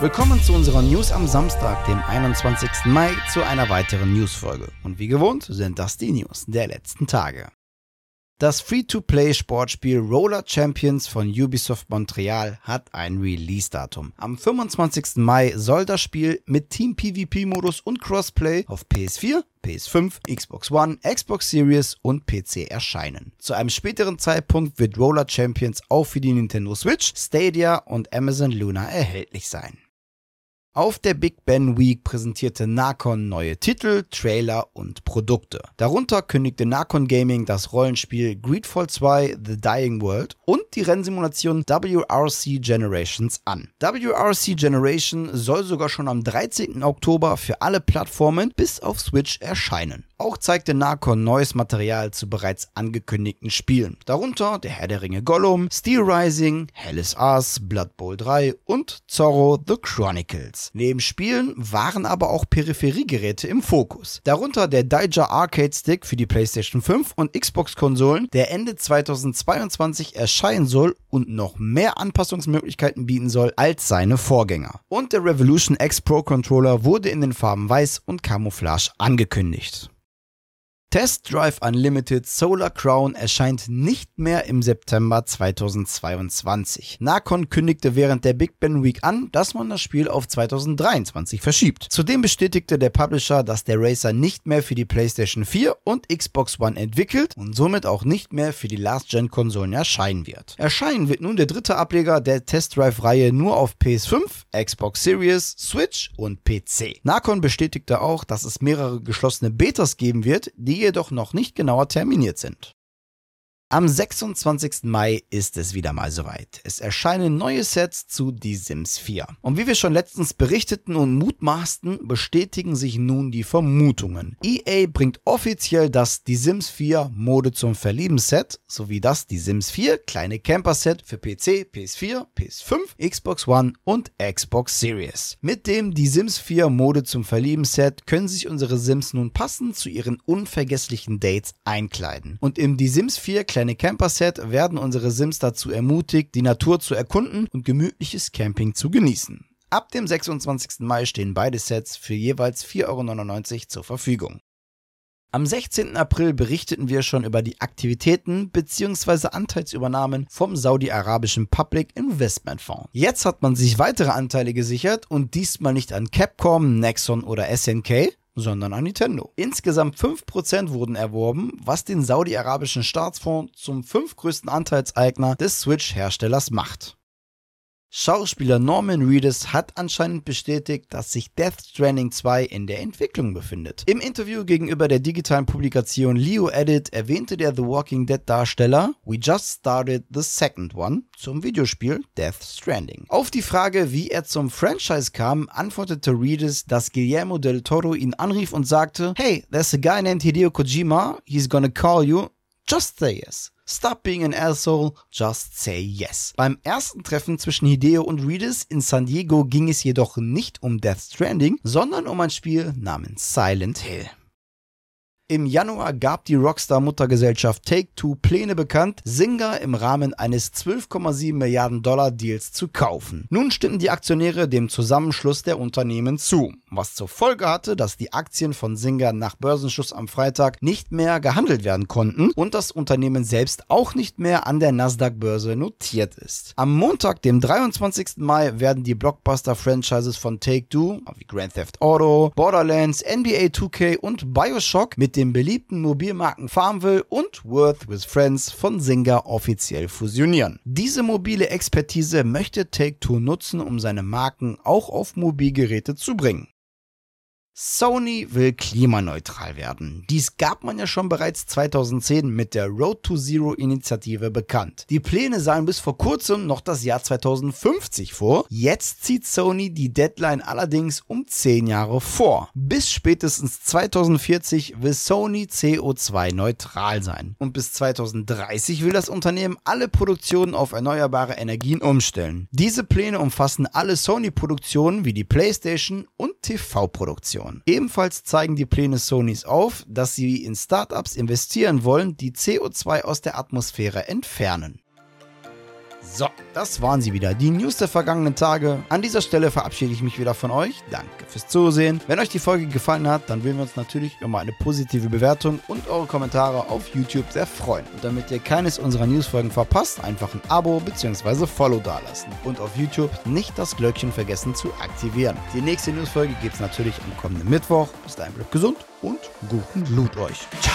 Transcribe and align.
Willkommen 0.00 0.42
zu 0.42 0.54
unserer 0.54 0.80
News 0.80 1.12
am 1.12 1.26
Samstag, 1.26 1.84
dem 1.84 1.98
21. 1.98 2.86
Mai, 2.86 3.10
zu 3.30 3.44
einer 3.44 3.68
weiteren 3.68 4.14
Newsfolge. 4.14 4.72
Und 4.82 4.98
wie 4.98 5.08
gewohnt 5.08 5.42
sind 5.42 5.78
das 5.78 5.98
die 5.98 6.10
News 6.10 6.46
der 6.46 6.68
letzten 6.68 7.06
Tage. 7.06 7.52
Das 8.38 8.62
Free-to-Play-Sportspiel 8.62 9.98
Roller 9.98 10.42
Champions 10.46 11.06
von 11.06 11.28
Ubisoft 11.28 11.90
Montreal 11.90 12.58
hat 12.62 12.94
ein 12.94 13.18
Release-Datum. 13.18 14.14
Am 14.16 14.38
25. 14.38 15.16
Mai 15.16 15.52
soll 15.54 15.84
das 15.84 16.00
Spiel 16.00 16.42
mit 16.46 16.70
Team-PvP-Modus 16.70 17.82
und 17.82 18.00
Crossplay 18.00 18.64
auf 18.68 18.86
PS4, 18.86 19.42
PS5, 19.62 20.34
Xbox 20.34 20.70
One, 20.70 20.96
Xbox 21.02 21.50
Series 21.50 21.98
und 22.00 22.24
PC 22.26 22.70
erscheinen. 22.70 23.32
Zu 23.38 23.52
einem 23.52 23.68
späteren 23.68 24.18
Zeitpunkt 24.18 24.78
wird 24.78 24.96
Roller 24.96 25.26
Champions 25.28 25.82
auch 25.90 26.04
für 26.04 26.22
die 26.22 26.32
Nintendo 26.32 26.74
Switch, 26.74 27.12
Stadia 27.14 27.76
und 27.76 28.14
Amazon 28.14 28.52
Luna 28.52 28.88
erhältlich 28.88 29.46
sein. 29.46 29.76
Auf 30.72 31.00
der 31.00 31.14
Big 31.14 31.44
Ben 31.44 31.76
Week 31.78 32.04
präsentierte 32.04 32.68
Nakon 32.68 33.28
neue 33.28 33.56
Titel, 33.56 34.04
Trailer 34.08 34.68
und 34.72 35.02
Produkte. 35.02 35.60
Darunter 35.76 36.22
kündigte 36.22 36.64
Nakon 36.64 37.08
Gaming 37.08 37.44
das 37.44 37.72
Rollenspiel 37.72 38.36
Greedfall 38.36 38.86
2 38.86 39.38
The 39.44 39.60
Dying 39.60 40.00
World 40.00 40.36
und 40.44 40.62
die 40.76 40.82
Rennsimulation 40.82 41.64
WRC 41.66 42.62
Generations 42.62 43.40
an. 43.46 43.70
WRC 43.80 44.56
Generation 44.56 45.30
soll 45.32 45.64
sogar 45.64 45.88
schon 45.88 46.06
am 46.06 46.22
13. 46.22 46.84
Oktober 46.84 47.36
für 47.36 47.60
alle 47.62 47.80
Plattformen 47.80 48.52
bis 48.54 48.78
auf 48.78 49.00
Switch 49.00 49.40
erscheinen. 49.40 50.04
Auch 50.20 50.36
zeigte 50.36 50.74
Nakon 50.74 51.24
neues 51.24 51.54
Material 51.54 52.10
zu 52.10 52.28
bereits 52.28 52.68
angekündigten 52.74 53.48
Spielen, 53.48 53.96
darunter 54.04 54.58
der 54.58 54.70
Herr 54.70 54.86
der 54.86 55.00
Ringe 55.00 55.22
Gollum, 55.22 55.70
Steel 55.72 56.00
Rising, 56.00 56.66
Hellis 56.74 57.14
Ars, 57.14 57.58
Blood 57.62 57.96
Bowl 57.96 58.18
3 58.18 58.54
und 58.66 58.98
Zorro 59.06 59.58
The 59.66 59.76
Chronicles. 59.80 60.72
Neben 60.74 61.00
Spielen 61.00 61.54
waren 61.56 62.04
aber 62.04 62.28
auch 62.28 62.44
Peripheriegeräte 62.50 63.48
im 63.48 63.62
Fokus, 63.62 64.20
darunter 64.24 64.68
der 64.68 64.84
Daija 64.84 65.24
Arcade 65.30 65.74
Stick 65.74 66.04
für 66.04 66.16
die 66.16 66.26
PlayStation 66.26 66.82
5 66.82 67.14
und 67.16 67.32
Xbox 67.32 67.74
Konsolen, 67.74 68.28
der 68.34 68.50
Ende 68.50 68.76
2022 68.76 70.16
erscheinen 70.16 70.66
soll 70.66 70.96
und 71.08 71.30
noch 71.30 71.58
mehr 71.58 71.96
Anpassungsmöglichkeiten 71.96 73.06
bieten 73.06 73.30
soll 73.30 73.54
als 73.56 73.88
seine 73.88 74.18
Vorgänger. 74.18 74.82
Und 74.90 75.14
der 75.14 75.24
Revolution 75.24 75.78
X 75.80 76.02
Pro 76.02 76.22
Controller 76.22 76.84
wurde 76.84 77.08
in 77.08 77.22
den 77.22 77.32
Farben 77.32 77.70
Weiß 77.70 78.02
und 78.04 78.22
Camouflage 78.22 78.90
angekündigt. 78.98 79.90
Test 80.92 81.32
Drive 81.32 81.58
Unlimited 81.60 82.26
Solar 82.26 82.68
Crown 82.68 83.14
erscheint 83.14 83.68
nicht 83.68 84.18
mehr 84.18 84.46
im 84.46 84.60
September 84.60 85.24
2022. 85.24 86.96
Nakon 86.98 87.48
kündigte 87.48 87.94
während 87.94 88.24
der 88.24 88.32
Big 88.32 88.58
Ben 88.58 88.82
Week 88.82 88.98
an, 89.02 89.28
dass 89.30 89.54
man 89.54 89.70
das 89.70 89.80
Spiel 89.80 90.08
auf 90.08 90.26
2023 90.26 91.40
verschiebt. 91.40 91.86
Zudem 91.90 92.22
bestätigte 92.22 92.76
der 92.76 92.90
Publisher, 92.90 93.44
dass 93.44 93.62
der 93.62 93.76
Racer 93.78 94.12
nicht 94.12 94.48
mehr 94.48 94.64
für 94.64 94.74
die 94.74 94.84
PlayStation 94.84 95.44
4 95.44 95.76
und 95.84 96.08
Xbox 96.08 96.58
One 96.58 96.74
entwickelt 96.74 97.36
und 97.36 97.54
somit 97.54 97.86
auch 97.86 98.02
nicht 98.04 98.32
mehr 98.32 98.52
für 98.52 98.66
die 98.66 98.74
Last-Gen-Konsolen 98.74 99.72
erscheinen 99.72 100.26
wird. 100.26 100.56
Erscheinen 100.58 101.08
wird 101.08 101.20
nun 101.20 101.36
der 101.36 101.46
dritte 101.46 101.76
Ableger 101.76 102.20
der 102.20 102.46
Test 102.46 102.76
Drive-Reihe 102.76 103.32
nur 103.32 103.56
auf 103.56 103.76
PS5, 103.80 104.24
Xbox 104.64 105.04
Series, 105.04 105.54
Switch 105.56 106.10
und 106.16 106.42
PC. 106.42 106.98
Nakon 107.04 107.40
bestätigte 107.40 108.00
auch, 108.00 108.24
dass 108.24 108.42
es 108.42 108.60
mehrere 108.60 109.00
geschlossene 109.00 109.52
Betas 109.52 109.96
geben 109.96 110.24
wird, 110.24 110.50
die 110.56 110.79
jedoch 110.80 111.10
noch 111.10 111.32
nicht 111.32 111.54
genauer 111.54 111.88
terminiert 111.88 112.38
sind. 112.38 112.74
Am 113.72 113.86
26. 113.86 114.82
Mai 114.82 115.22
ist 115.30 115.56
es 115.56 115.74
wieder 115.74 115.92
mal 115.92 116.10
soweit. 116.10 116.60
Es 116.64 116.80
erscheinen 116.80 117.36
neue 117.36 117.62
Sets 117.62 118.08
zu 118.08 118.32
Die 118.32 118.56
Sims 118.56 118.98
4. 118.98 119.28
Und 119.42 119.58
wie 119.58 119.68
wir 119.68 119.76
schon 119.76 119.92
letztens 119.92 120.34
berichteten 120.34 120.96
und 120.96 121.14
mutmaßten, 121.14 122.08
bestätigen 122.08 122.74
sich 122.74 122.98
nun 122.98 123.30
die 123.30 123.44
Vermutungen. 123.44 124.36
EA 124.42 124.88
bringt 124.88 125.20
offiziell 125.24 125.88
das 125.88 126.24
Die 126.24 126.34
Sims 126.34 126.68
4 126.68 127.12
Mode 127.14 127.52
zum 127.52 127.76
Verlieben 127.76 128.18
Set 128.18 128.58
sowie 128.66 129.00
das 129.00 129.28
Die 129.28 129.38
Sims 129.38 129.70
4 129.70 129.98
kleine 129.98 130.40
Camper 130.40 130.74
Set 130.74 131.04
für 131.06 131.18
PC, 131.18 131.70
PS4, 131.72 132.26
PS5, 132.36 133.08
Xbox 133.08 133.46
One 133.46 133.74
und 133.84 134.10
Xbox 134.18 134.80
Series. 134.80 135.38
Mit 135.42 135.68
dem 135.68 135.94
Die 135.94 136.08
Sims 136.08 136.38
4 136.38 136.70
Mode 136.70 137.04
zum 137.04 137.22
Verlieben 137.22 137.64
Set 137.64 138.04
können 138.08 138.26
sich 138.26 138.48
unsere 138.48 138.78
Sims 138.78 139.14
nun 139.14 139.30
passend 139.30 139.76
zu 139.76 139.88
ihren 139.88 140.18
unvergesslichen 140.26 141.20
Dates 141.20 141.54
einkleiden. 141.62 142.36
Und 142.40 142.58
im 142.58 142.76
Die 142.76 142.88
Sims 142.88 143.16
4 143.16 143.44
kleine 143.60 143.76
Camper-Set 143.76 144.50
werden 144.50 144.78
unsere 144.78 145.10
Sims 145.10 145.38
dazu 145.38 145.70
ermutigt, 145.70 146.34
die 146.34 146.40
Natur 146.40 146.80
zu 146.80 146.94
erkunden 146.94 147.46
und 147.52 147.66
gemütliches 147.66 148.32
Camping 148.32 148.74
zu 148.74 148.90
genießen. 148.90 149.44
Ab 149.68 149.90
dem 149.90 150.06
26. 150.06 150.80
Mai 150.80 151.04
stehen 151.04 151.34
beide 151.34 151.58
Sets 151.58 151.98
für 151.98 152.14
jeweils 152.14 152.64
4,99 152.64 153.52
Euro 153.52 153.66
zur 153.68 153.84
Verfügung. 153.84 154.40
Am 155.30 155.44
16. 155.44 155.94
April 155.98 156.32
berichteten 156.32 156.88
wir 156.88 157.02
schon 157.02 157.22
über 157.22 157.42
die 157.42 157.60
Aktivitäten 157.60 158.48
bzw. 158.48 159.28
Anteilsübernahmen 159.28 160.26
vom 160.30 160.56
saudi-arabischen 160.56 161.48
Public 161.48 161.94
Investment 161.96 162.62
Fonds. 162.62 162.88
Jetzt 162.92 163.26
hat 163.26 163.42
man 163.42 163.56
sich 163.56 163.78
weitere 163.78 164.10
Anteile 164.10 164.54
gesichert 164.54 165.10
und 165.10 165.34
diesmal 165.34 165.74
nicht 165.74 165.92
an 165.92 166.10
Capcom, 166.10 166.80
Nexon 166.80 167.24
oder 167.24 167.54
SNK, 167.54 168.16
sondern 168.40 168.72
an 168.72 168.84
Nintendo. 168.84 169.32
Insgesamt 169.36 169.96
5% 169.96 170.70
wurden 170.70 170.96
erworben, 170.96 171.52
was 171.62 171.84
den 171.84 172.02
saudi-arabischen 172.02 172.82
Staatsfonds 172.82 173.52
zum 173.60 173.84
fünftgrößten 173.84 174.48
Anteilseigner 174.48 175.36
des 175.36 175.60
Switch-Herstellers 175.60 176.50
macht. 176.50 176.96
Schauspieler 177.92 178.60
Norman 178.60 179.02
Reedus 179.02 179.52
hat 179.52 179.76
anscheinend 179.76 180.24
bestätigt, 180.24 180.86
dass 180.90 181.10
sich 181.10 181.34
Death 181.34 181.60
Stranding 181.60 182.12
2 182.12 182.44
in 182.44 182.68
der 182.68 182.78
Entwicklung 182.78 183.34
befindet. 183.34 183.82
Im 183.86 183.98
Interview 183.98 184.44
gegenüber 184.44 184.86
der 184.86 185.00
digitalen 185.00 185.44
Publikation 185.44 186.14
Leo 186.14 186.48
Edit 186.50 186.92
erwähnte 186.92 187.36
der 187.36 187.52
The 187.52 187.62
Walking 187.62 188.06
Dead 188.06 188.20
Darsteller, 188.24 188.94
We 189.04 189.16
just 189.16 189.58
started 189.58 190.04
the 190.14 190.22
second 190.22 190.72
one 190.76 191.02
zum 191.18 191.42
Videospiel 191.42 192.04
Death 192.16 192.44
Stranding. 192.44 193.06
Auf 193.08 193.32
die 193.32 193.42
Frage, 193.42 193.90
wie 193.90 194.06
er 194.06 194.22
zum 194.22 194.50
Franchise 194.50 195.10
kam, 195.10 195.48
antwortete 195.50 196.12
Reedus, 196.12 196.66
dass 196.66 196.92
Guillermo 196.92 197.38
del 197.38 197.62
Toro 197.62 197.94
ihn 197.94 198.14
anrief 198.14 198.52
und 198.52 198.68
sagte, 198.68 199.14
Hey, 199.16 199.44
there's 199.50 199.74
a 199.74 199.78
guy 199.78 200.00
named 200.00 200.22
Hideo 200.22 200.50
Kojima, 200.50 201.18
he's 201.26 201.48
gonna 201.48 201.68
call 201.68 202.04
you, 202.04 202.28
just 202.70 203.00
say 203.00 203.20
yes. 203.26 203.50
Stop 203.66 204.04
being 204.04 204.22
an 204.22 204.32
asshole, 204.32 204.94
just 205.10 205.58
say 205.58 205.80
yes. 205.80 206.32
Beim 206.36 206.58
ersten 206.62 207.02
Treffen 207.02 207.36
zwischen 207.36 207.66
Hideo 207.66 208.02
und 208.02 208.20
Reedus 208.20 208.62
in 208.62 208.80
San 208.80 209.06
Diego 209.06 209.44
ging 209.44 209.68
es 209.68 209.82
jedoch 209.82 210.16
nicht 210.18 210.62
um 210.62 210.80
Death 210.80 211.00
Stranding, 211.00 211.58
sondern 211.64 212.06
um 212.06 212.20
ein 212.20 212.30
Spiel 212.30 212.72
namens 212.76 213.34
Silent 213.34 213.78
Hill. 213.78 214.08
Im 215.30 215.46
Januar 215.46 215.92
gab 215.92 216.24
die 216.24 216.34
Rockstar-Muttergesellschaft 216.34 217.64
Take-Two 217.64 218.16
Pläne 218.16 218.56
bekannt, 218.56 219.00
Zynga 219.04 219.54
im 219.54 219.76
Rahmen 219.76 220.12
eines 220.12 220.52
12,7 220.52 221.34
Milliarden 221.34 221.82
Dollar 221.82 222.10
Deals 222.10 222.50
zu 222.50 222.66
kaufen. 222.66 223.28
Nun 223.30 223.52
stimmten 223.52 223.78
die 223.78 223.90
Aktionäre 223.90 224.48
dem 224.48 224.68
Zusammenschluss 224.68 225.44
der 225.44 225.60
Unternehmen 225.60 226.18
zu, 226.18 226.52
was 226.68 226.96
zur 226.96 227.06
Folge 227.06 227.48
hatte, 227.48 227.76
dass 227.76 227.96
die 227.96 228.12
Aktien 228.12 228.54
von 228.54 228.76
Zynga 228.76 229.12
nach 229.12 229.36
Börsenschluss 229.36 229.92
am 229.92 230.08
Freitag 230.08 230.60
nicht 230.62 230.90
mehr 230.90 231.20
gehandelt 231.20 231.62
werden 231.62 231.86
konnten 231.86 232.32
und 232.32 232.54
das 232.54 232.72
Unternehmen 232.72 233.22
selbst 233.22 233.70
auch 233.70 233.94
nicht 233.94 234.18
mehr 234.18 234.48
an 234.48 234.58
der 234.58 234.72
Nasdaq-Börse 234.72 235.54
notiert 235.54 236.16
ist. 236.16 236.54
Am 236.56 236.76
Montag, 236.76 237.22
dem 237.22 237.40
23. 237.40 238.16
Mai, 238.16 238.58
werden 238.58 238.82
die 238.82 238.96
Blockbuster-Franchises 238.96 240.16
von 240.16 240.40
Take-Two, 240.40 241.02
wie 241.14 241.24
Grand 241.24 241.54
Theft 241.54 241.80
Auto, 241.80 242.32
Borderlands, 242.34 243.04
NBA 243.04 243.50
2K 243.52 243.96
und 243.96 244.34
Bioshock 244.34 244.98
mit 244.98 245.19
den 245.20 245.34
beliebten 245.34 245.82
Mobilmarken 245.82 246.48
Farmville 246.48 247.04
und 247.04 247.44
Worth 247.44 247.90
with 247.90 248.06
Friends 248.06 248.50
von 248.50 248.80
Zynga 248.80 249.18
offiziell 249.26 249.86
fusionieren. 249.86 250.60
Diese 250.64 251.02
mobile 251.02 251.50
Expertise 251.50 252.24
möchte 252.24 252.70
Take-Two 252.70 253.20
nutzen, 253.20 253.60
um 253.60 253.80
seine 253.80 254.02
Marken 254.02 254.56
auch 254.64 254.88
auf 254.88 255.16
Mobilgeräte 255.16 255.94
zu 255.94 256.16
bringen. 256.16 256.48
Sony 257.52 258.28
will 258.30 258.52
klimaneutral 258.52 259.56
werden. 259.56 260.04
Dies 260.08 260.36
gab 260.36 260.64
man 260.64 260.78
ja 260.78 260.86
schon 260.86 261.08
bereits 261.08 261.46
2010 261.46 262.28
mit 262.28 262.54
der 262.54 262.68
Road 262.68 263.02
to 263.02 263.16
Zero 263.16 263.52
Initiative 263.54 264.30
bekannt. 264.30 264.86
Die 264.88 265.00
Pläne 265.00 265.40
sahen 265.40 265.66
bis 265.66 265.78
vor 265.78 265.98
kurzem 265.98 266.46
noch 266.46 266.60
das 266.60 266.84
Jahr 266.84 267.02
2050 267.02 268.14
vor. 268.14 268.46
Jetzt 268.48 269.04
zieht 269.04 269.26
Sony 269.26 269.74
die 269.74 269.92
Deadline 269.92 270.40
allerdings 270.42 271.02
um 271.06 271.26
10 271.26 271.66
Jahre 271.66 272.00
vor. 272.00 272.50
Bis 272.54 272.90
spätestens 272.90 273.62
2040 273.64 274.80
will 274.80 274.94
Sony 274.94 275.44
CO2 275.44 276.32
neutral 276.32 277.02
sein. 277.02 277.34
Und 277.38 277.52
bis 277.52 277.72
2030 277.72 278.84
will 278.84 278.92
das 278.92 279.08
Unternehmen 279.08 279.58
alle 279.64 279.88
Produktionen 279.88 280.54
auf 280.54 280.72
erneuerbare 280.72 281.34
Energien 281.34 281.82
umstellen. 281.82 282.48
Diese 282.52 282.84
Pläne 282.84 283.18
umfassen 283.18 283.66
alle 283.66 283.96
Sony-Produktionen 283.96 285.04
wie 285.04 285.12
die 285.12 285.24
PlayStation 285.24 286.06
und 286.16 286.40
TV-Produktionen. 286.42 287.39
Jahren. 287.40 287.62
Ebenfalls 287.66 288.24
zeigen 288.24 288.56
die 288.56 288.66
Pläne 288.66 288.98
Sonys 288.98 289.44
auf, 289.44 289.84
dass 289.88 290.14
sie 290.14 290.44
in 290.44 290.54
Startups 290.54 291.16
investieren 291.16 291.84
wollen, 291.84 292.16
die 292.16 292.32
CO2 292.32 293.02
aus 293.02 293.20
der 293.20 293.38
Atmosphäre 293.38 294.08
entfernen. 294.08 294.80
So, 296.02 296.28
das 296.54 296.80
waren 296.80 297.02
sie 297.02 297.12
wieder, 297.12 297.34
die 297.34 297.50
News 297.50 297.76
der 297.76 297.88
vergangenen 297.88 298.34
Tage. 298.34 298.82
An 298.88 299.02
dieser 299.02 299.20
Stelle 299.20 299.50
verabschiede 299.50 299.92
ich 299.92 300.02
mich 300.02 300.18
wieder 300.18 300.34
von 300.34 300.50
euch. 300.50 300.82
Danke 300.90 301.24
fürs 301.28 301.46
Zusehen. 301.46 302.00
Wenn 302.06 302.18
euch 302.18 302.30
die 302.30 302.38
Folge 302.38 302.66
gefallen 302.66 303.06
hat, 303.06 303.28
dann 303.28 303.44
würden 303.44 303.58
wir 303.58 303.62
uns 303.62 303.76
natürlich 303.76 304.16
über 304.20 304.40
eine 304.40 304.52
positive 304.52 305.08
Bewertung 305.08 305.60
und 305.68 305.88
eure 305.88 306.06
Kommentare 306.06 306.70
auf 306.70 306.94
YouTube 306.94 307.30
sehr 307.30 307.46
freuen. 307.46 307.84
Und 307.94 308.02
damit 308.02 308.30
ihr 308.30 308.38
keines 308.38 308.78
unserer 308.78 309.06
Newsfolgen 309.06 309.50
verpasst, 309.50 310.02
einfach 310.02 310.32
ein 310.34 310.40
Abo 310.48 310.80
bzw. 310.80 311.46
Follow 311.46 311.80
dalassen 311.80 312.30
und 312.44 312.60
auf 312.60 312.76
YouTube 312.76 313.10
nicht 313.26 313.58
das 313.58 313.76
Glöckchen 313.76 314.12
vergessen 314.12 314.54
zu 314.54 314.72
aktivieren. 314.80 315.36
Die 315.54 315.60
nächste 315.60 315.92
Newsfolge 315.92 316.34
gibt 316.42 316.54
es 316.54 316.60
natürlich 316.60 316.94
am 317.04 317.16
kommenden 317.18 317.48
Mittwoch. 317.50 317.88
Bis 318.04 318.16
dahin 318.16 318.32
bleibt 318.32 318.52
gesund 318.52 318.78
und 319.02 319.18
guten 319.48 319.84
Loot 319.94 320.16
euch. 320.16 320.46
Ciao. 320.60 320.74